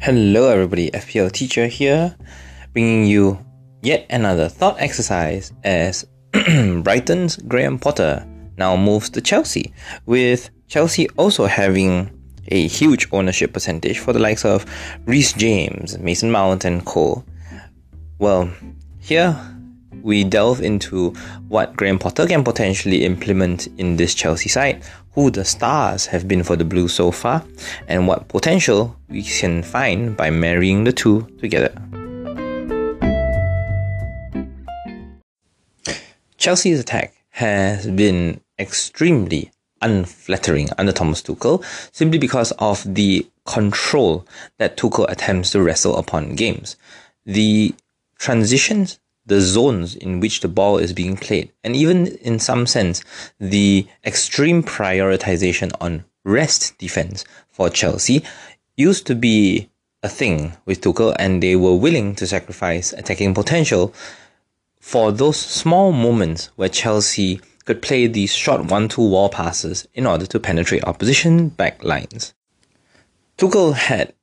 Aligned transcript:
Hello, 0.00 0.50
everybody. 0.50 0.90
FPL 0.90 1.32
teacher 1.32 1.66
here, 1.66 2.14
bringing 2.74 3.06
you 3.06 3.38
yet 3.80 4.04
another 4.10 4.50
thought 4.50 4.76
exercise 4.78 5.54
as 5.64 6.06
Brighton's 6.82 7.36
Graham 7.36 7.78
Potter 7.78 8.26
now 8.58 8.76
moves 8.76 9.08
to 9.10 9.22
Chelsea, 9.22 9.72
with 10.04 10.50
Chelsea 10.66 11.08
also 11.16 11.46
having 11.46 12.10
a 12.48 12.68
huge 12.68 13.08
ownership 13.10 13.54
percentage 13.54 13.98
for 13.98 14.12
the 14.12 14.18
likes 14.18 14.44
of 14.44 14.66
Reece 15.06 15.32
James, 15.32 15.96
Mason 15.98 16.30
Mount, 16.30 16.66
and 16.66 16.84
Cole. 16.84 17.24
Well, 18.18 18.52
here 18.98 19.34
we 20.02 20.24
delve 20.24 20.60
into 20.60 21.10
what 21.48 21.76
Graham 21.76 21.98
Potter 21.98 22.26
can 22.26 22.44
potentially 22.44 23.04
implement 23.04 23.68
in 23.78 23.96
this 23.96 24.14
Chelsea 24.14 24.48
side, 24.48 24.82
who 25.12 25.30
the 25.30 25.44
stars 25.44 26.06
have 26.06 26.28
been 26.28 26.42
for 26.42 26.56
the 26.56 26.64
Blues 26.64 26.92
so 26.92 27.10
far, 27.10 27.44
and 27.88 28.06
what 28.06 28.28
potential 28.28 28.96
we 29.08 29.22
can 29.22 29.62
find 29.62 30.16
by 30.16 30.30
marrying 30.30 30.84
the 30.84 30.92
two 30.92 31.26
together. 31.40 31.72
Chelsea's 36.36 36.80
attack 36.80 37.14
has 37.30 37.86
been 37.88 38.40
extremely 38.58 39.50
unflattering 39.82 40.68
under 40.78 40.92
Thomas 40.92 41.22
Tuchel 41.22 41.64
simply 41.92 42.18
because 42.18 42.52
of 42.52 42.82
the 42.94 43.26
control 43.44 44.26
that 44.58 44.76
Tuchel 44.76 45.10
attempts 45.10 45.50
to 45.50 45.62
wrestle 45.62 45.96
upon 45.96 46.34
games. 46.34 46.76
The 47.26 47.74
transitions 48.18 48.98
the 49.28 49.40
zones 49.40 49.94
in 49.94 50.20
which 50.20 50.40
the 50.40 50.48
ball 50.48 50.78
is 50.78 50.92
being 50.92 51.16
played, 51.16 51.52
and 51.62 51.76
even 51.76 52.08
in 52.18 52.38
some 52.38 52.66
sense, 52.66 53.02
the 53.38 53.86
extreme 54.04 54.62
prioritization 54.62 55.70
on 55.80 56.04
rest 56.24 56.76
defense 56.78 57.24
for 57.50 57.70
Chelsea 57.70 58.24
used 58.76 59.06
to 59.06 59.14
be 59.14 59.70
a 60.02 60.08
thing 60.08 60.56
with 60.64 60.80
Tuchel, 60.80 61.14
and 61.18 61.42
they 61.42 61.56
were 61.56 61.74
willing 61.74 62.14
to 62.16 62.26
sacrifice 62.26 62.92
attacking 62.92 63.34
potential 63.34 63.92
for 64.80 65.12
those 65.12 65.36
small 65.36 65.92
moments 65.92 66.46
where 66.56 66.68
Chelsea 66.68 67.40
could 67.64 67.82
play 67.82 68.06
these 68.06 68.34
short 68.34 68.64
one-two 68.64 69.06
wall 69.06 69.28
passes 69.28 69.86
in 69.92 70.06
order 70.06 70.24
to 70.26 70.40
penetrate 70.40 70.84
opposition 70.84 71.48
back 71.48 71.84
lines. 71.84 72.32
Tuchel 73.36 73.74
had 73.74 74.14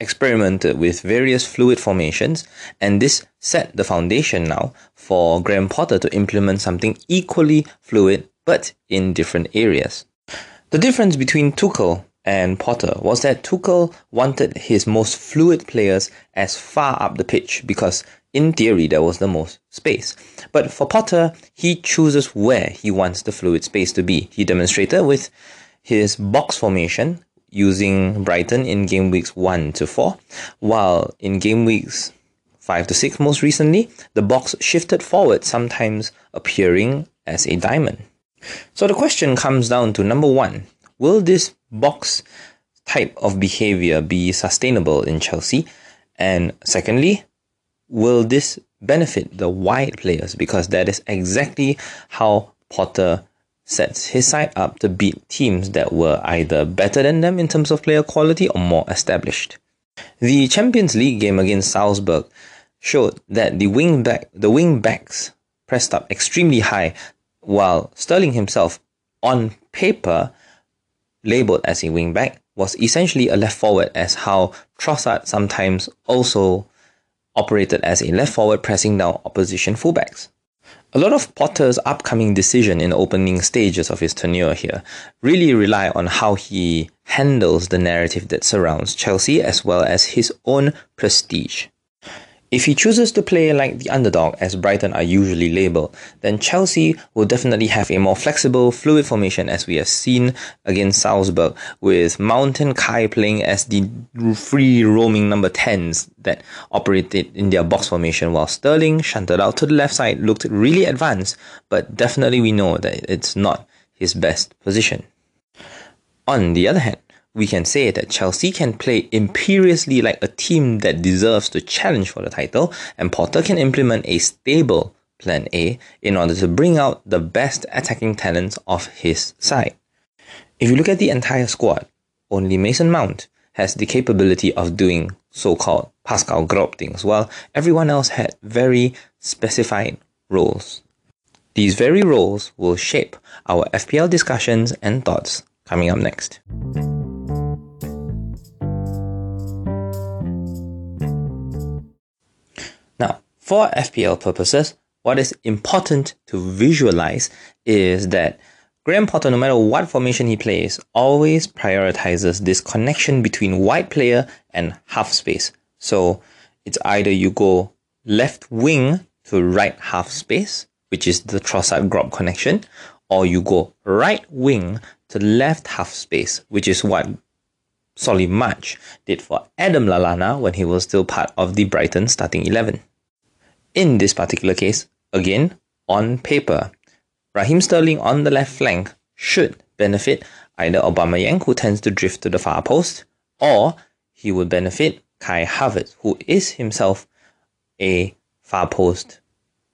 experimented 0.00 0.78
with 0.78 1.00
various 1.00 1.46
fluid 1.46 1.80
formations, 1.80 2.46
and 2.80 3.00
this 3.00 3.26
set 3.40 3.76
the 3.76 3.84
foundation 3.84 4.44
now 4.44 4.72
for 4.94 5.42
Graham 5.42 5.68
Potter 5.68 5.98
to 5.98 6.14
implement 6.14 6.60
something 6.60 6.96
equally 7.08 7.66
fluid 7.80 8.28
but 8.44 8.72
in 8.88 9.12
different 9.12 9.48
areas. 9.54 10.04
The 10.70 10.78
difference 10.78 11.16
between 11.16 11.52
Tuchel 11.52 12.04
and 12.24 12.58
Potter 12.58 12.94
was 13.00 13.22
that 13.22 13.44
Tuchel 13.44 13.94
wanted 14.10 14.56
his 14.56 14.86
most 14.86 15.16
fluid 15.16 15.66
players 15.66 16.10
as 16.34 16.56
far 16.56 17.00
up 17.00 17.16
the 17.16 17.24
pitch 17.24 17.62
because 17.66 18.02
in 18.32 18.52
theory 18.52 18.88
there 18.88 19.02
was 19.02 19.18
the 19.18 19.28
most 19.28 19.60
space. 19.70 20.16
But 20.52 20.70
for 20.72 20.86
Potter, 20.86 21.32
he 21.54 21.76
chooses 21.76 22.34
where 22.34 22.70
he 22.70 22.90
wants 22.90 23.22
the 23.22 23.32
fluid 23.32 23.64
space 23.64 23.92
to 23.92 24.02
be. 24.02 24.28
He 24.32 24.44
demonstrated 24.44 25.06
with 25.06 25.30
his 25.82 26.16
box 26.16 26.58
formation 26.58 27.24
using 27.56 28.22
Brighton 28.22 28.66
in 28.66 28.86
game 28.86 29.10
weeks 29.10 29.34
1 29.34 29.72
to 29.72 29.86
4, 29.86 30.18
while 30.60 31.14
in 31.18 31.38
game 31.38 31.64
weeks 31.64 32.12
5 32.60 32.86
to 32.88 32.94
6 32.94 33.18
most 33.18 33.42
recently, 33.42 33.88
the 34.14 34.22
box 34.22 34.54
shifted 34.60 35.02
forward, 35.02 35.44
sometimes 35.44 36.12
appearing 36.34 37.08
as 37.26 37.46
a 37.46 37.56
diamond. 37.56 37.98
So 38.74 38.86
the 38.86 38.94
question 38.94 39.36
comes 39.36 39.68
down 39.68 39.94
to 39.94 40.04
number 40.04 40.30
1, 40.30 40.64
will 40.98 41.20
this 41.20 41.54
box 41.72 42.22
type 42.84 43.16
of 43.16 43.40
behavior 43.40 44.00
be 44.00 44.32
sustainable 44.32 45.02
in 45.02 45.18
Chelsea? 45.18 45.66
And 46.16 46.52
secondly, 46.64 47.24
will 47.88 48.22
this 48.24 48.58
benefit 48.82 49.36
the 49.36 49.48
wide 49.48 49.96
players 49.96 50.34
because 50.34 50.68
that 50.68 50.88
is 50.88 51.02
exactly 51.06 51.78
how 52.08 52.52
Potter 52.68 53.24
sets 53.66 54.06
his 54.06 54.26
side 54.26 54.52
up 54.56 54.78
to 54.78 54.88
beat 54.88 55.28
teams 55.28 55.72
that 55.72 55.92
were 55.92 56.20
either 56.24 56.64
better 56.64 57.02
than 57.02 57.20
them 57.20 57.38
in 57.38 57.48
terms 57.48 57.70
of 57.70 57.82
player 57.82 58.02
quality 58.02 58.48
or 58.48 58.60
more 58.60 58.84
established. 58.88 59.58
The 60.20 60.48
Champions 60.48 60.94
League 60.94 61.20
game 61.20 61.38
against 61.38 61.72
Salzburg 61.72 62.26
showed 62.78 63.20
that 63.28 63.58
the 63.58 63.66
wing 63.66 64.02
back 64.02 64.28
the 64.32 64.50
wing 64.50 64.80
backs 64.80 65.32
pressed 65.66 65.92
up 65.92 66.10
extremely 66.10 66.60
high 66.60 66.94
while 67.40 67.90
Sterling 67.94 68.32
himself 68.32 68.78
on 69.22 69.50
paper 69.72 70.32
labeled 71.24 71.62
as 71.64 71.82
a 71.82 71.90
wing 71.90 72.12
back 72.12 72.40
was 72.54 72.76
essentially 72.80 73.28
a 73.28 73.36
left 73.36 73.56
forward 73.56 73.90
as 73.94 74.14
how 74.14 74.52
Trossard 74.78 75.26
sometimes 75.26 75.88
also 76.06 76.66
operated 77.34 77.80
as 77.82 78.00
a 78.00 78.12
left 78.12 78.32
forward 78.32 78.62
pressing 78.62 78.96
down 78.96 79.20
opposition 79.24 79.74
fullbacks. 79.74 80.28
A 80.96 80.98
lot 80.98 81.12
of 81.12 81.34
Potter's 81.34 81.78
upcoming 81.84 82.32
decision 82.32 82.80
in 82.80 82.88
the 82.88 82.96
opening 82.96 83.42
stages 83.42 83.90
of 83.90 84.00
his 84.00 84.14
tenure 84.14 84.54
here 84.54 84.82
really 85.20 85.52
rely 85.52 85.90
on 85.90 86.06
how 86.06 86.36
he 86.36 86.88
handles 87.04 87.68
the 87.68 87.76
narrative 87.76 88.28
that 88.28 88.44
surrounds 88.44 88.94
Chelsea 88.94 89.42
as 89.42 89.62
well 89.62 89.82
as 89.82 90.16
his 90.16 90.32
own 90.46 90.72
prestige. 90.96 91.66
If 92.50 92.64
he 92.66 92.76
chooses 92.76 93.10
to 93.12 93.22
play 93.22 93.52
like 93.52 93.78
the 93.78 93.90
underdog, 93.90 94.36
as 94.38 94.54
Brighton 94.54 94.92
are 94.92 95.02
usually 95.02 95.52
labelled, 95.52 95.96
then 96.20 96.38
Chelsea 96.38 96.94
will 97.14 97.24
definitely 97.24 97.66
have 97.66 97.90
a 97.90 97.98
more 97.98 98.14
flexible, 98.14 98.70
fluid 98.70 99.04
formation 99.04 99.48
as 99.48 99.66
we 99.66 99.76
have 99.76 99.88
seen 99.88 100.32
against 100.64 101.02
Salzburg, 101.02 101.56
with 101.80 102.20
Mount 102.20 102.60
and 102.60 102.76
Kai 102.76 103.08
playing 103.08 103.42
as 103.42 103.64
the 103.64 103.88
free 104.34 104.84
roaming 104.84 105.28
number 105.28 105.50
10s 105.50 106.08
that 106.18 106.42
operated 106.70 107.34
in 107.34 107.50
their 107.50 107.64
box 107.64 107.88
formation, 107.88 108.32
while 108.32 108.46
Sterling, 108.46 109.00
shunted 109.00 109.40
out 109.40 109.56
to 109.56 109.66
the 109.66 109.74
left 109.74 109.94
side, 109.94 110.20
looked 110.20 110.44
really 110.44 110.84
advanced, 110.84 111.36
but 111.68 111.96
definitely 111.96 112.40
we 112.40 112.52
know 112.52 112.78
that 112.78 113.10
it's 113.10 113.34
not 113.34 113.68
his 113.92 114.14
best 114.14 114.58
position. 114.60 115.02
On 116.28 116.52
the 116.52 116.68
other 116.68 116.80
hand, 116.80 116.98
we 117.36 117.46
can 117.46 117.66
say 117.66 117.90
that 117.90 118.08
Chelsea 118.08 118.50
can 118.50 118.72
play 118.72 119.08
imperiously 119.12 120.00
like 120.00 120.18
a 120.22 120.28
team 120.28 120.78
that 120.78 121.02
deserves 121.02 121.50
to 121.50 121.60
challenge 121.60 122.10
for 122.10 122.22
the 122.22 122.30
title, 122.30 122.72
and 122.96 123.12
Potter 123.12 123.42
can 123.42 123.58
implement 123.58 124.08
a 124.08 124.18
stable 124.18 124.96
plan 125.18 125.46
A 125.52 125.78
in 126.00 126.16
order 126.16 126.34
to 126.34 126.48
bring 126.48 126.78
out 126.78 127.02
the 127.04 127.20
best 127.20 127.66
attacking 127.70 128.14
talents 128.14 128.58
of 128.66 128.86
his 128.86 129.34
side. 129.38 129.76
If 130.58 130.70
you 130.70 130.76
look 130.76 130.88
at 130.88 130.98
the 130.98 131.10
entire 131.10 131.46
squad, 131.46 131.86
only 132.30 132.56
Mason 132.56 132.90
Mount 132.90 133.28
has 133.52 133.74
the 133.74 133.86
capability 133.86 134.54
of 134.54 134.76
doing 134.76 135.10
so-called 135.30 135.90
Pascal 136.04 136.46
Gross 136.46 136.72
things, 136.78 137.04
while 137.04 137.30
everyone 137.54 137.90
else 137.90 138.08
had 138.08 138.34
very 138.42 138.94
specified 139.20 139.98
roles. 140.30 140.82
These 141.54 141.74
very 141.74 142.02
roles 142.02 142.52
will 142.56 142.76
shape 142.76 143.16
our 143.46 143.66
FPL 143.74 144.08
discussions 144.08 144.72
and 144.80 145.04
thoughts 145.04 145.42
coming 145.66 145.90
up 145.90 145.98
next. 145.98 146.40
For 153.46 153.68
FPL 153.68 154.18
purposes, 154.18 154.74
what 155.04 155.20
is 155.20 155.32
important 155.44 156.16
to 156.26 156.40
visualize 156.40 157.30
is 157.64 158.08
that 158.08 158.40
Graham 158.82 159.06
Potter, 159.06 159.30
no 159.30 159.36
matter 159.36 159.56
what 159.56 159.88
formation 159.88 160.26
he 160.26 160.36
plays, 160.36 160.80
always 160.94 161.46
prioritizes 161.46 162.40
this 162.40 162.60
connection 162.60 163.22
between 163.22 163.60
wide 163.60 163.88
player 163.88 164.26
and 164.50 164.76
half 164.86 165.12
space. 165.12 165.52
So 165.78 166.20
it's 166.64 166.76
either 166.84 167.12
you 167.12 167.30
go 167.30 167.70
left 168.04 168.50
wing 168.50 169.06
to 169.26 169.40
right 169.40 169.78
half 169.78 170.10
space, 170.10 170.66
which 170.88 171.06
is 171.06 171.20
the 171.22 171.38
Trossard 171.38 171.88
Gross 171.88 172.12
connection, 172.12 172.64
or 173.08 173.26
you 173.26 173.42
go 173.42 173.74
right 173.84 174.26
wing 174.28 174.80
to 175.10 175.20
left 175.20 175.68
half 175.68 175.90
space, 175.90 176.44
which 176.48 176.66
is 176.66 176.82
what 176.82 177.08
Solly 177.94 178.26
March 178.26 178.76
did 179.04 179.22
for 179.22 179.46
Adam 179.56 179.86
Lallana 179.86 180.36
when 180.40 180.54
he 180.54 180.64
was 180.64 180.82
still 180.82 181.04
part 181.04 181.30
of 181.38 181.54
the 181.54 181.62
Brighton 181.62 182.08
starting 182.08 182.44
11. 182.44 182.80
In 183.76 183.98
this 183.98 184.14
particular 184.14 184.54
case, 184.54 184.88
again, 185.12 185.58
on 185.86 186.16
paper, 186.16 186.72
Raheem 187.34 187.60
Sterling 187.60 188.00
on 188.00 188.24
the 188.24 188.30
left 188.30 188.50
flank 188.56 188.90
should 189.14 189.62
benefit 189.76 190.24
either 190.56 190.80
Aubameyang, 190.80 191.44
who 191.44 191.52
tends 191.52 191.82
to 191.82 191.90
drift 191.90 192.22
to 192.22 192.30
the 192.30 192.38
far 192.38 192.62
post, 192.62 193.04
or 193.38 193.76
he 194.14 194.32
would 194.32 194.48
benefit 194.48 195.02
Kai 195.20 195.44
Havertz, 195.44 195.94
who 196.00 196.16
is 196.26 196.52
himself 196.52 197.06
a 197.78 198.16
far 198.40 198.66
post 198.66 199.20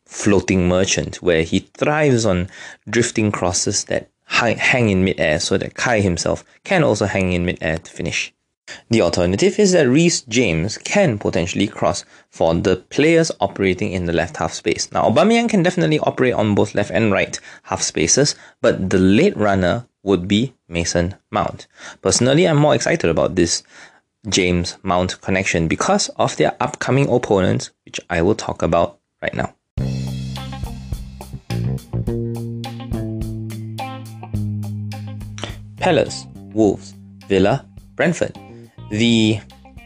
floating 0.04 0.66
merchant, 0.66 1.22
where 1.22 1.44
he 1.44 1.60
thrives 1.60 2.26
on 2.26 2.48
drifting 2.90 3.30
crosses 3.30 3.84
that 3.84 4.08
hang 4.26 4.88
in 4.88 5.04
midair 5.04 5.38
so 5.38 5.56
that 5.56 5.74
Kai 5.74 6.00
himself 6.00 6.44
can 6.64 6.82
also 6.82 7.06
hang 7.06 7.32
in 7.32 7.44
midair 7.44 7.78
to 7.78 7.90
finish. 7.92 8.34
The 8.90 9.02
alternative 9.02 9.58
is 9.58 9.72
that 9.72 9.88
Reece 9.88 10.22
James 10.22 10.78
can 10.78 11.18
potentially 11.18 11.66
cross 11.66 12.04
for 12.30 12.54
the 12.54 12.76
players 12.76 13.30
operating 13.40 13.92
in 13.92 14.06
the 14.06 14.12
left 14.12 14.36
half 14.36 14.52
space. 14.52 14.90
Now, 14.92 15.08
Aubameyang 15.08 15.48
can 15.48 15.62
definitely 15.62 15.98
operate 16.00 16.34
on 16.34 16.54
both 16.54 16.74
left 16.74 16.90
and 16.90 17.12
right 17.12 17.38
half 17.64 17.82
spaces, 17.82 18.34
but 18.60 18.90
the 18.90 18.98
late 18.98 19.36
runner 19.36 19.86
would 20.02 20.26
be 20.26 20.54
Mason 20.68 21.14
Mount. 21.30 21.66
Personally, 22.00 22.46
I'm 22.46 22.58
more 22.58 22.74
excited 22.74 23.08
about 23.08 23.34
this 23.34 23.62
James 24.28 24.76
Mount 24.82 25.20
connection 25.20 25.68
because 25.68 26.08
of 26.10 26.36
their 26.36 26.56
upcoming 26.60 27.08
opponents, 27.08 27.70
which 27.84 28.00
I 28.08 28.22
will 28.22 28.34
talk 28.34 28.62
about 28.62 28.98
right 29.20 29.34
now. 29.34 29.54
Palace, 35.78 36.26
Wolves, 36.54 36.94
Villa, 37.26 37.66
Brentford. 37.96 38.38
The 38.92 39.40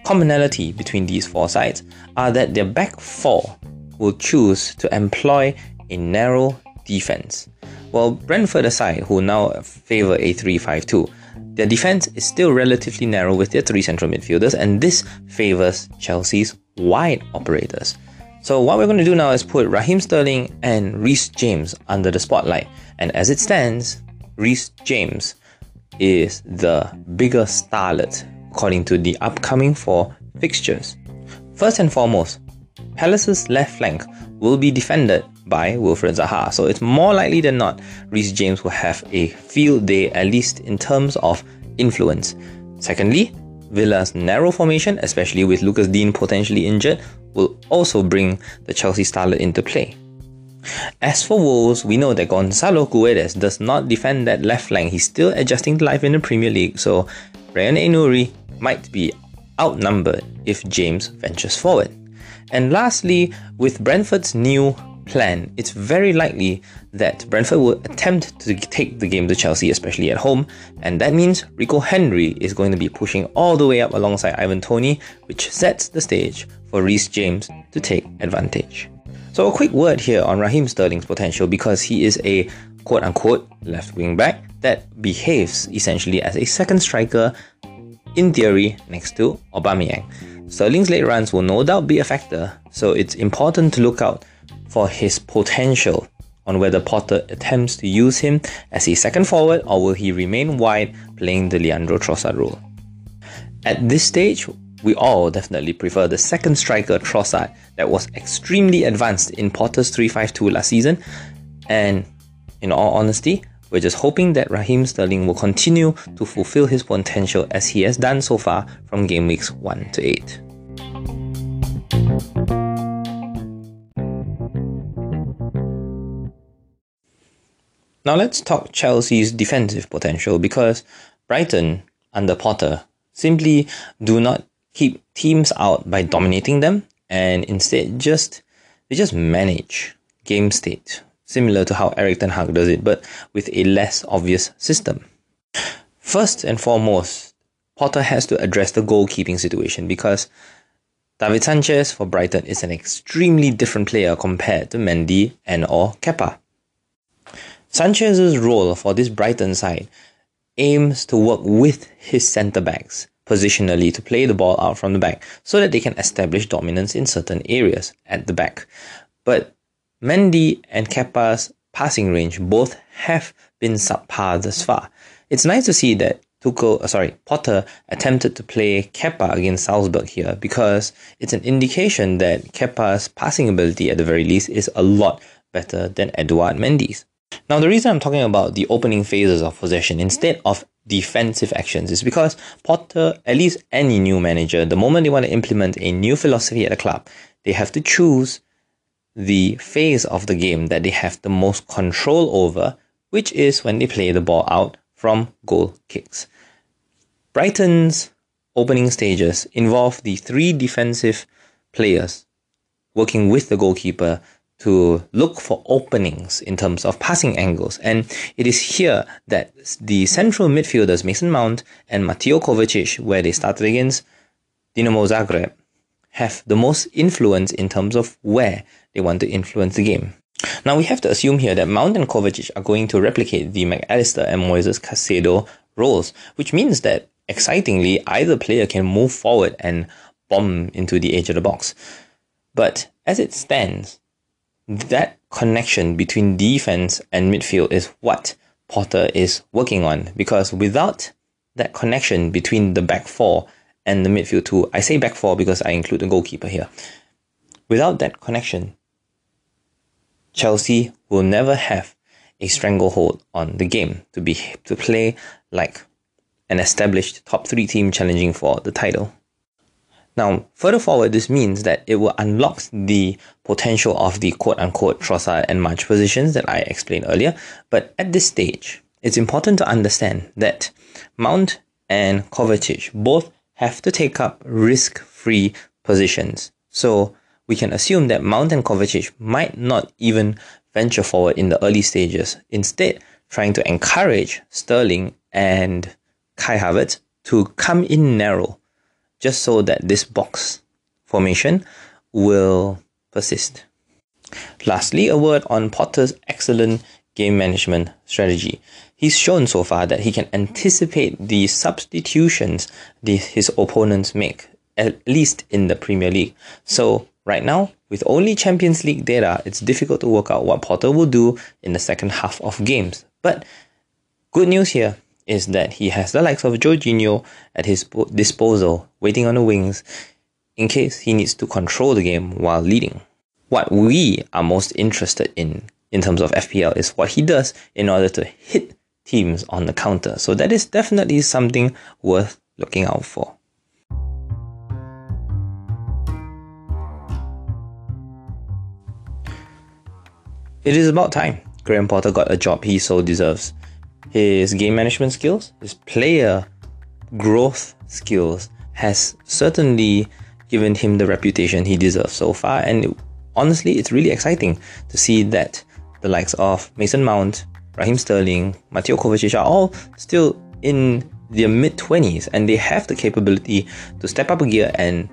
commonality 0.04 0.72
between 0.72 1.06
these 1.06 1.28
four 1.28 1.48
sides 1.48 1.84
are 2.16 2.32
that 2.32 2.54
their 2.54 2.64
back 2.64 2.98
four 2.98 3.56
will 3.98 4.14
choose 4.14 4.74
to 4.74 4.92
employ 4.92 5.54
a 5.90 5.96
narrow 5.96 6.58
defense. 6.84 7.48
While 7.92 8.10
Brentford 8.10 8.64
aside, 8.64 9.04
who 9.04 9.22
now 9.22 9.50
favour 9.62 10.16
a 10.18 10.32
3 10.32 10.58
5 10.58 10.86
2, 10.86 11.08
their 11.54 11.66
defense 11.66 12.08
is 12.16 12.24
still 12.24 12.50
relatively 12.50 13.06
narrow 13.06 13.32
with 13.32 13.52
their 13.52 13.62
three 13.62 13.80
central 13.80 14.10
midfielders, 14.10 14.54
and 14.54 14.80
this 14.80 15.04
favours 15.28 15.88
Chelsea's 16.00 16.58
wide 16.76 17.22
operators. 17.32 17.96
So, 18.42 18.60
what 18.60 18.76
we're 18.76 18.86
going 18.86 18.98
to 18.98 19.04
do 19.04 19.14
now 19.14 19.30
is 19.30 19.44
put 19.44 19.68
Raheem 19.68 20.00
Sterling 20.00 20.58
and 20.64 21.00
Reece 21.00 21.28
James 21.28 21.76
under 21.86 22.10
the 22.10 22.18
spotlight. 22.18 22.66
And 22.98 23.14
as 23.14 23.30
it 23.30 23.38
stands, 23.38 24.02
Reece 24.34 24.70
James 24.82 25.36
is 26.00 26.42
the 26.42 26.90
bigger 27.14 27.44
starlet 27.44 28.24
according 28.56 28.82
to 28.86 28.96
the 28.96 29.14
upcoming 29.20 29.74
four 29.74 30.16
fixtures. 30.40 30.96
First 31.54 31.78
and 31.78 31.92
foremost, 31.92 32.40
Palace's 32.96 33.50
left 33.50 33.76
flank 33.76 34.02
will 34.40 34.56
be 34.56 34.70
defended 34.70 35.24
by 35.44 35.76
Wilfried 35.76 36.16
Zaha, 36.16 36.50
so 36.50 36.64
it's 36.64 36.80
more 36.80 37.12
likely 37.12 37.42
than 37.42 37.58
not 37.58 37.82
Reece 38.08 38.32
James 38.32 38.64
will 38.64 38.70
have 38.70 39.04
a 39.12 39.28
field 39.28 39.84
day, 39.84 40.10
at 40.12 40.28
least 40.28 40.60
in 40.60 40.78
terms 40.78 41.16
of 41.16 41.44
influence. 41.76 42.34
Secondly, 42.80 43.34
Villa's 43.70 44.14
narrow 44.14 44.50
formation, 44.50 44.98
especially 45.02 45.44
with 45.44 45.60
Lucas 45.60 45.88
Digne 45.88 46.12
potentially 46.12 46.66
injured, 46.66 47.00
will 47.34 47.60
also 47.68 48.02
bring 48.02 48.40
the 48.64 48.72
Chelsea 48.72 49.04
starlet 49.04 49.36
into 49.36 49.62
play. 49.62 49.94
As 51.02 51.22
for 51.22 51.38
Wolves, 51.38 51.84
we 51.84 51.98
know 51.98 52.14
that 52.14 52.28
Gonzalo 52.28 52.86
Guedes 52.86 53.38
does 53.38 53.60
not 53.60 53.88
defend 53.88 54.26
that 54.26 54.42
left 54.42 54.68
flank. 54.68 54.92
He's 54.92 55.04
still 55.04 55.32
adjusting 55.36 55.76
to 55.78 55.84
life 55.84 56.04
in 56.04 56.12
the 56.12 56.20
Premier 56.20 56.50
League, 56.50 56.78
so 56.78 57.06
Rayan 57.52 57.80
Aït-Nouri 57.80 58.30
might 58.60 58.90
be 58.92 59.12
outnumbered 59.60 60.24
if 60.44 60.64
James 60.64 61.08
ventures 61.08 61.56
forward. 61.56 61.90
And 62.52 62.72
lastly, 62.72 63.32
with 63.58 63.82
Brentford's 63.82 64.34
new 64.34 64.76
plan, 65.06 65.52
it's 65.56 65.70
very 65.70 66.12
likely 66.12 66.62
that 66.92 67.28
Brentford 67.30 67.58
will 67.58 67.80
attempt 67.84 68.38
to 68.40 68.54
take 68.54 68.98
the 68.98 69.08
game 69.08 69.28
to 69.28 69.34
Chelsea, 69.34 69.70
especially 69.70 70.10
at 70.10 70.16
home, 70.16 70.46
and 70.82 71.00
that 71.00 71.14
means 71.14 71.44
Rico 71.54 71.80
Henry 71.80 72.28
is 72.40 72.52
going 72.52 72.72
to 72.72 72.76
be 72.76 72.88
pushing 72.88 73.24
all 73.34 73.56
the 73.56 73.66
way 73.66 73.80
up 73.80 73.94
alongside 73.94 74.34
Ivan 74.34 74.60
Toney, 74.60 75.00
which 75.26 75.50
sets 75.50 75.88
the 75.88 76.00
stage 76.00 76.46
for 76.68 76.82
Reece 76.82 77.08
James 77.08 77.48
to 77.72 77.80
take 77.80 78.04
advantage. 78.20 78.90
So, 79.32 79.48
a 79.48 79.52
quick 79.52 79.70
word 79.70 80.00
here 80.00 80.22
on 80.22 80.40
Raheem 80.40 80.66
Sterling's 80.66 81.04
potential 81.04 81.46
because 81.46 81.82
he 81.82 82.04
is 82.04 82.20
a 82.24 82.48
quote 82.84 83.02
unquote 83.02 83.48
left 83.62 83.94
wing 83.96 84.16
back 84.16 84.42
that 84.60 85.00
behaves 85.02 85.68
essentially 85.70 86.22
as 86.22 86.36
a 86.36 86.44
second 86.44 86.80
striker 86.80 87.32
in 88.16 88.32
theory 88.32 88.76
next 88.88 89.16
to 89.16 89.38
Aubameyang. 89.54 90.04
Sterling's 90.50 90.90
late 90.90 91.06
runs 91.06 91.32
will 91.32 91.42
no 91.42 91.62
doubt 91.62 91.86
be 91.86 91.98
a 91.98 92.04
factor, 92.04 92.52
so 92.70 92.92
it's 92.92 93.14
important 93.14 93.74
to 93.74 93.82
look 93.82 94.00
out 94.00 94.24
for 94.68 94.88
his 94.88 95.18
potential 95.18 96.06
on 96.46 96.58
whether 96.58 96.80
Potter 96.80 97.24
attempts 97.28 97.76
to 97.76 97.88
use 97.88 98.18
him 98.18 98.40
as 98.72 98.86
a 98.88 98.94
second 98.94 99.26
forward 99.26 99.62
or 99.66 99.82
will 99.82 99.94
he 99.94 100.12
remain 100.12 100.58
wide 100.58 100.94
playing 101.16 101.48
the 101.48 101.58
Leandro 101.58 101.98
Trossard 101.98 102.36
role. 102.36 102.58
At 103.64 103.88
this 103.88 104.04
stage, 104.04 104.48
we 104.82 104.94
all 104.94 105.30
definitely 105.30 105.72
prefer 105.72 106.06
the 106.06 106.18
second 106.18 106.56
striker 106.56 106.98
Trossard 106.98 107.52
that 107.76 107.88
was 107.88 108.06
extremely 108.14 108.84
advanced 108.84 109.30
in 109.30 109.50
Potter's 109.50 109.90
3-5-2 109.90 110.52
last 110.52 110.68
season 110.68 111.02
and 111.68 112.06
in 112.60 112.70
all 112.70 112.94
honesty, 112.94 113.42
we're 113.76 113.80
just 113.80 113.98
hoping 113.98 114.32
that 114.32 114.50
Raheem 114.50 114.86
Sterling 114.86 115.26
will 115.26 115.34
continue 115.34 115.92
to 116.16 116.24
fulfill 116.24 116.64
his 116.64 116.82
potential 116.82 117.46
as 117.50 117.68
he 117.68 117.82
has 117.82 117.98
done 117.98 118.22
so 118.22 118.38
far 118.38 118.66
from 118.86 119.06
game 119.06 119.26
weeks 119.26 119.50
1 119.50 119.90
to 119.92 120.02
8. 120.02 120.40
Now 128.06 128.14
let's 128.14 128.40
talk 128.40 128.72
Chelsea's 128.72 129.30
defensive 129.30 129.90
potential 129.90 130.38
because 130.38 130.82
Brighton 131.28 131.82
under 132.14 132.34
Potter 132.34 132.82
simply 133.12 133.68
do 134.02 134.20
not 134.20 134.46
keep 134.72 135.04
teams 135.12 135.52
out 135.58 135.90
by 135.90 136.00
dominating 136.00 136.60
them 136.60 136.84
and 137.10 137.44
instead 137.44 137.98
just 137.98 138.42
they 138.88 138.96
just 138.96 139.12
manage 139.12 139.94
game 140.24 140.50
state 140.50 141.02
similar 141.26 141.64
to 141.66 141.74
how 141.74 141.88
Erik 141.90 142.20
Ten 142.20 142.30
Hag 142.30 142.54
does 142.54 142.68
it 142.68 142.82
but 142.82 143.04
with 143.34 143.50
a 143.52 143.64
less 143.64 144.04
obvious 144.08 144.52
system. 144.56 145.04
First 145.98 146.44
and 146.44 146.60
foremost, 146.60 147.34
Potter 147.76 148.02
has 148.02 148.26
to 148.26 148.40
address 148.40 148.70
the 148.70 148.80
goalkeeping 148.80 149.38
situation 149.38 149.86
because 149.86 150.30
David 151.18 151.44
Sanchez 151.44 151.92
for 151.92 152.06
Brighton 152.06 152.46
is 152.46 152.62
an 152.62 152.70
extremely 152.70 153.50
different 153.50 153.88
player 153.88 154.16
compared 154.16 154.70
to 154.70 154.78
Mendy 154.78 155.32
and 155.44 155.66
or 155.68 155.94
Kepa. 156.00 156.38
Sanchez's 157.68 158.38
role 158.38 158.74
for 158.74 158.94
this 158.94 159.08
Brighton 159.08 159.54
side 159.54 159.88
aims 160.56 161.04
to 161.06 161.16
work 161.16 161.40
with 161.42 161.86
his 161.98 162.26
centre 162.26 162.60
backs 162.60 163.08
positionally 163.26 163.92
to 163.92 164.00
play 164.00 164.24
the 164.24 164.34
ball 164.34 164.58
out 164.60 164.78
from 164.78 164.92
the 164.92 164.98
back 164.98 165.24
so 165.42 165.58
that 165.58 165.72
they 165.72 165.80
can 165.80 165.98
establish 165.98 166.48
dominance 166.48 166.94
in 166.94 167.04
certain 167.04 167.42
areas 167.48 167.92
at 168.06 168.26
the 168.26 168.32
back. 168.32 168.66
But 169.24 169.55
Mendy 170.02 170.62
and 170.68 170.88
Kepa's 170.88 171.52
passing 171.72 172.12
range 172.12 172.40
both 172.40 172.76
have 172.92 173.32
been 173.60 173.74
subpar 173.74 174.42
thus 174.42 174.62
far. 174.62 174.90
It's 175.30 175.44
nice 175.44 175.64
to 175.66 175.72
see 175.72 175.94
that 175.94 176.20
Tuchel, 176.44 176.82
uh, 176.82 176.86
sorry, 176.86 177.16
Potter 177.24 177.64
attempted 177.88 178.36
to 178.36 178.42
play 178.42 178.82
Kepa 178.92 179.32
against 179.32 179.64
Salzburg 179.64 180.08
here 180.08 180.36
because 180.38 180.92
it's 181.18 181.32
an 181.32 181.42
indication 181.42 182.18
that 182.18 182.52
Kepa's 182.52 183.08
passing 183.08 183.48
ability 183.48 183.90
at 183.90 183.96
the 183.96 184.04
very 184.04 184.24
least 184.24 184.48
is 184.50 184.70
a 184.76 184.82
lot 184.82 185.22
better 185.52 185.88
than 185.88 186.10
Édouard 186.10 186.58
Mendy's. 186.58 187.06
Now, 187.48 187.58
the 187.58 187.68
reason 187.68 187.90
I'm 187.90 188.00
talking 188.00 188.22
about 188.22 188.54
the 188.54 188.66
opening 188.68 189.02
phases 189.02 189.42
of 189.42 189.58
possession 189.58 189.98
instead 189.98 190.40
of 190.44 190.64
defensive 190.86 191.52
actions 191.56 191.90
is 191.90 192.02
because 192.02 192.36
Potter, 192.62 193.18
at 193.24 193.36
least 193.36 193.64
any 193.72 193.98
new 193.98 194.20
manager, 194.20 194.64
the 194.64 194.76
moment 194.76 195.04
they 195.04 195.10
want 195.10 195.24
to 195.24 195.32
implement 195.32 195.78
a 195.80 195.90
new 195.90 196.16
philosophy 196.16 196.66
at 196.66 196.72
a 196.72 196.76
club, 196.76 197.08
they 197.44 197.52
have 197.52 197.72
to 197.72 197.80
choose 197.80 198.40
the 199.16 199.56
phase 199.56 200.04
of 200.04 200.26
the 200.26 200.34
game 200.34 200.66
that 200.66 200.82
they 200.82 200.90
have 200.90 201.20
the 201.22 201.30
most 201.30 201.66
control 201.66 202.44
over, 202.44 202.76
which 203.10 203.32
is 203.32 203.64
when 203.64 203.78
they 203.78 203.86
play 203.86 204.12
the 204.12 204.20
ball 204.20 204.44
out 204.48 204.76
from 204.94 205.32
goal 205.46 205.74
kicks. 205.88 206.26
Brighton's 207.32 208.10
opening 208.54 208.90
stages 208.90 209.46
involve 209.52 210.02
the 210.02 210.16
three 210.16 210.52
defensive 210.52 211.26
players 211.72 212.26
working 212.94 213.28
with 213.28 213.48
the 213.48 213.56
goalkeeper 213.56 214.20
to 214.58 215.02
look 215.12 215.38
for 215.38 215.62
openings 215.66 216.40
in 216.40 216.56
terms 216.56 216.84
of 216.84 216.98
passing 216.98 217.38
angles. 217.38 217.78
And 217.78 218.06
it 218.36 218.46
is 218.46 218.60
here 218.60 219.04
that 219.28 219.52
the 219.80 220.06
central 220.06 220.48
midfielders, 220.48 221.04
Mason 221.04 221.30
Mount 221.30 221.62
and 221.88 222.06
Mateo 222.06 222.40
Kovacic, 222.40 222.98
where 222.98 223.20
they 223.20 223.32
started 223.32 223.66
against 223.66 224.04
Dinamo 224.74 225.06
Zagreb, 225.06 225.52
have 226.16 226.42
the 226.46 226.56
most 226.56 226.88
influence 226.94 227.52
in 227.52 227.68
terms 227.68 227.94
of 227.94 228.16
where 228.22 228.64
they 228.94 229.02
want 229.02 229.20
to 229.20 229.28
influence 229.28 229.76
the 229.76 229.84
game. 229.84 230.14
Now 230.64 230.78
we 230.78 230.84
have 230.84 231.02
to 231.02 231.10
assume 231.10 231.38
here 231.38 231.54
that 231.54 231.68
Mount 231.68 231.94
and 231.94 232.08
Kovacic 232.08 232.50
are 232.56 232.62
going 232.62 232.88
to 232.88 233.02
replicate 233.02 233.52
the 233.52 233.66
Mac 233.66 233.84
Allister 233.90 234.22
and 234.22 234.40
Moises 234.40 234.80
Caicedo 234.80 235.46
roles, 235.76 236.14
which 236.36 236.54
means 236.54 236.80
that 236.80 237.10
excitingly 237.28 238.00
either 238.06 238.38
player 238.38 238.66
can 238.66 238.86
move 238.86 239.12
forward 239.12 239.56
and 239.60 239.88
bomb 240.30 240.70
into 240.72 240.98
the 240.98 241.14
edge 241.14 241.28
of 241.28 241.34
the 241.34 241.42
box. 241.42 241.74
But 242.54 242.90
as 243.04 243.18
it 243.18 243.34
stands, 243.34 244.00
that 244.66 245.18
connection 245.30 245.96
between 245.96 246.38
defense 246.38 247.02
and 247.12 247.32
midfield 247.32 247.72
is 247.72 247.92
what 248.00 248.36
Potter 248.68 249.10
is 249.14 249.42
working 249.52 249.84
on 249.84 250.12
because 250.16 250.50
without 250.50 251.12
that 251.56 251.74
connection 251.74 252.30
between 252.30 252.72
the 252.72 252.82
back 252.82 253.06
four 253.06 253.48
and 253.86 254.04
the 254.04 254.10
midfield 254.10 254.44
two, 254.44 254.68
I 254.74 254.80
say 254.80 254.98
back 254.98 255.14
four 255.14 255.36
because 255.36 255.62
I 255.62 255.70
include 255.70 256.00
the 256.00 256.08
goalkeeper 256.08 256.48
here. 256.48 256.68
Without 257.68 257.98
that 258.00 258.20
connection, 258.20 258.76
Chelsea 260.32 260.92
will 261.08 261.22
never 261.22 261.54
have 261.54 261.94
a 262.40 262.48
stranglehold 262.48 263.22
on 263.32 263.56
the 263.56 263.66
game 263.66 264.02
to 264.12 264.20
be 264.20 264.34
to 264.64 264.76
play 264.76 265.16
like 265.50 265.80
an 266.50 266.60
established 266.60 267.24
top 267.24 267.46
three 267.46 267.66
team 267.66 267.90
challenging 267.90 268.32
for 268.32 268.60
the 268.60 268.72
title. 268.72 269.12
Now, 270.16 270.46
further 270.54 270.78
forward, 270.78 271.12
this 271.12 271.28
means 271.28 271.62
that 271.64 271.84
it 271.86 271.96
will 271.96 272.14
unlock 272.18 272.62
the 272.72 273.18
potential 273.44 273.96
of 273.98 274.20
the 274.20 274.32
quote 274.32 274.58
unquote 274.58 275.00
Trossard 275.00 275.44
and 275.48 275.62
March 275.62 275.86
positions 275.86 276.34
that 276.34 276.48
I 276.48 276.58
explained 276.60 277.04
earlier. 277.06 277.34
But 277.70 277.94
at 277.98 278.12
this 278.12 278.26
stage, 278.26 278.82
it's 279.02 279.18
important 279.18 279.58
to 279.58 279.68
understand 279.68 280.32
that 280.36 280.70
Mount 281.16 281.60
and 281.88 282.30
Kovacic 282.30 282.90
both 282.94 283.30
have 283.56 283.82
to 283.82 283.90
take 283.90 284.20
up 284.20 284.42
risk-free 284.46 285.52
positions. 285.82 286.52
So 286.70 287.14
we 287.46 287.56
can 287.56 287.72
assume 287.72 288.08
that 288.08 288.22
Mount 288.22 288.52
and 288.52 288.64
Kovacic 288.64 289.12
might 289.18 289.56
not 289.58 289.92
even 289.98 290.38
venture 290.72 291.02
forward 291.02 291.38
in 291.38 291.48
the 291.48 291.62
early 291.64 291.82
stages, 291.82 292.36
instead 292.50 293.02
trying 293.28 293.52
to 293.54 293.68
encourage 293.68 294.42
Sterling 294.50 295.14
and 295.32 295.94
Kai 296.36 296.58
Havertz 296.58 297.00
to 297.24 297.46
come 297.56 297.82
in 297.84 298.18
narrow, 298.18 298.58
just 299.20 299.42
so 299.42 299.62
that 299.62 299.86
this 299.88 300.04
box 300.04 300.62
formation 301.06 301.64
will 302.12 302.78
persist. 303.10 303.64
Lastly, 304.66 305.08
a 305.08 305.16
word 305.16 305.44
on 305.48 305.70
Potter's 305.70 306.12
excellent 306.28 306.82
game 307.16 307.36
management 307.36 307.90
strategy. 308.04 308.60
He's 308.94 309.18
shown 309.18 309.48
so 309.48 309.64
far 309.64 309.86
that 309.86 310.00
he 310.00 310.12
can 310.12 310.28
anticipate 310.32 311.16
the 311.18 311.48
substitutions 311.48 312.68
the, 313.02 313.16
his 313.16 313.50
opponents 313.58 314.14
make, 314.14 314.48
at 314.76 315.04
least 315.08 315.44
in 315.50 315.66
the 315.66 315.74
Premier 315.74 316.10
League. 316.10 316.34
So, 316.64 317.08
right 317.24 317.42
now, 317.44 317.72
with 317.88 318.02
only 318.06 318.34
Champions 318.34 318.84
League 318.84 319.04
data, 319.04 319.42
it's 319.44 319.60
difficult 319.60 320.00
to 320.02 320.08
work 320.08 320.30
out 320.30 320.44
what 320.44 320.62
Potter 320.62 320.92
will 320.92 321.06
do 321.06 321.38
in 321.62 321.72
the 321.72 321.78
second 321.78 322.12
half 322.12 322.40
of 322.40 322.64
games. 322.64 323.04
But 323.22 323.44
good 324.30 324.48
news 324.48 324.70
here 324.70 324.96
is 325.26 325.46
that 325.48 325.74
he 325.74 325.88
has 325.88 326.12
the 326.12 326.22
likes 326.22 326.44
of 326.44 326.54
Jorginho 326.54 327.24
at 327.54 327.66
his 327.66 327.84
disposal, 328.14 328.88
waiting 329.00 329.26
on 329.26 329.34
the 329.34 329.42
wings 329.42 329.82
in 330.56 330.68
case 330.68 331.00
he 331.00 331.12
needs 331.12 331.34
to 331.34 331.46
control 331.46 331.94
the 331.94 332.02
game 332.02 332.38
while 332.38 332.60
leading. 332.60 333.00
What 333.48 333.70
we 333.70 334.22
are 334.32 334.42
most 334.42 334.72
interested 334.76 335.32
in 335.36 335.68
in 335.96 336.02
terms 336.02 336.20
of 336.20 336.30
FPL 336.32 336.76
is 336.76 336.90
what 336.90 337.08
he 337.08 337.22
does 337.22 337.54
in 337.74 337.88
order 337.88 338.10
to 338.10 338.22
hit 338.22 338.76
teams 339.06 339.44
on 339.48 339.64
the 339.64 339.72
counter. 339.72 340.18
So 340.18 340.34
that 340.34 340.52
is 340.52 340.66
definitely 340.66 341.22
something 341.22 341.74
worth 342.02 342.38
looking 342.58 342.84
out 342.84 343.04
for. 343.04 343.32
It 350.64 350.76
is 350.76 350.88
about 350.88 351.12
time 351.12 351.40
Graham 351.64 351.88
Potter 351.88 352.12
got 352.12 352.30
a 352.30 352.36
job 352.36 352.62
he 352.62 352.78
so 352.78 353.00
deserves. 353.00 353.54
His 354.10 354.52
game 354.52 354.74
management 354.74 355.12
skills, 355.12 355.54
his 355.60 355.74
player 355.74 356.46
growth 357.16 357.74
skills 357.86 358.50
has 358.72 359.16
certainly 359.24 360.08
given 360.48 360.74
him 360.74 360.98
the 360.98 361.06
reputation 361.06 361.64
he 361.64 361.78
deserves 361.78 362.12
so 362.12 362.34
far 362.34 362.60
and 362.60 362.94
honestly 363.34 363.78
it's 363.78 363.92
really 363.92 364.10
exciting 364.10 364.58
to 364.88 364.98
see 364.98 365.22
that 365.22 365.64
the 366.00 366.08
likes 366.08 366.34
of 366.34 366.70
Mason 366.76 367.04
Mount, 367.04 367.44
Raheem 367.76 367.98
Sterling, 367.98 368.56
Mateo 368.70 368.96
Kovacic 368.96 369.38
are 369.38 369.44
all 369.44 369.74
still 369.96 370.40
in 370.62 371.08
their 371.30 371.48
mid 371.48 371.76
20s 371.76 372.28
and 372.32 372.48
they 372.48 372.56
have 372.56 372.86
the 372.86 372.94
capability 372.94 373.66
to 374.00 374.08
step 374.08 374.30
up 374.30 374.40
a 374.40 374.46
gear 374.46 374.70
and 374.76 375.08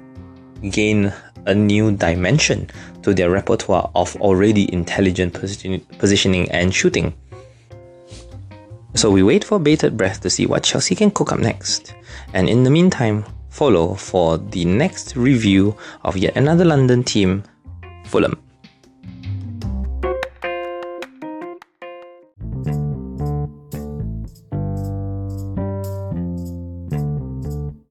gain 0.72 1.12
a 1.46 1.54
new 1.54 1.92
dimension 1.92 2.70
to 3.02 3.14
their 3.14 3.30
repertoire 3.30 3.90
of 3.96 4.16
already 4.18 4.72
intelligent 4.74 5.34
position- 5.34 5.82
positioning 5.98 6.50
and 6.52 6.74
shooting. 6.74 7.14
So 8.96 9.10
we 9.10 9.24
wait 9.24 9.44
for 9.44 9.60
bated 9.60 9.98
breath 9.98 10.22
to 10.22 10.30
see 10.30 10.46
what 10.46 10.64
Chelsea 10.64 10.96
can 10.96 11.12
cook 11.12 11.32
up 11.32 11.40
next. 11.40 11.96
And 12.34 12.48
in 12.48 12.64
the 12.64 12.70
meantime, 12.70 13.26
follow 13.50 13.96
for 13.96 14.38
the 14.38 14.66
next 14.66 15.16
review 15.16 15.76
of 16.04 16.16
yet 16.16 16.38
another 16.38 16.64
London 16.64 17.04
team, 17.04 17.44
Fulham. 18.06 18.40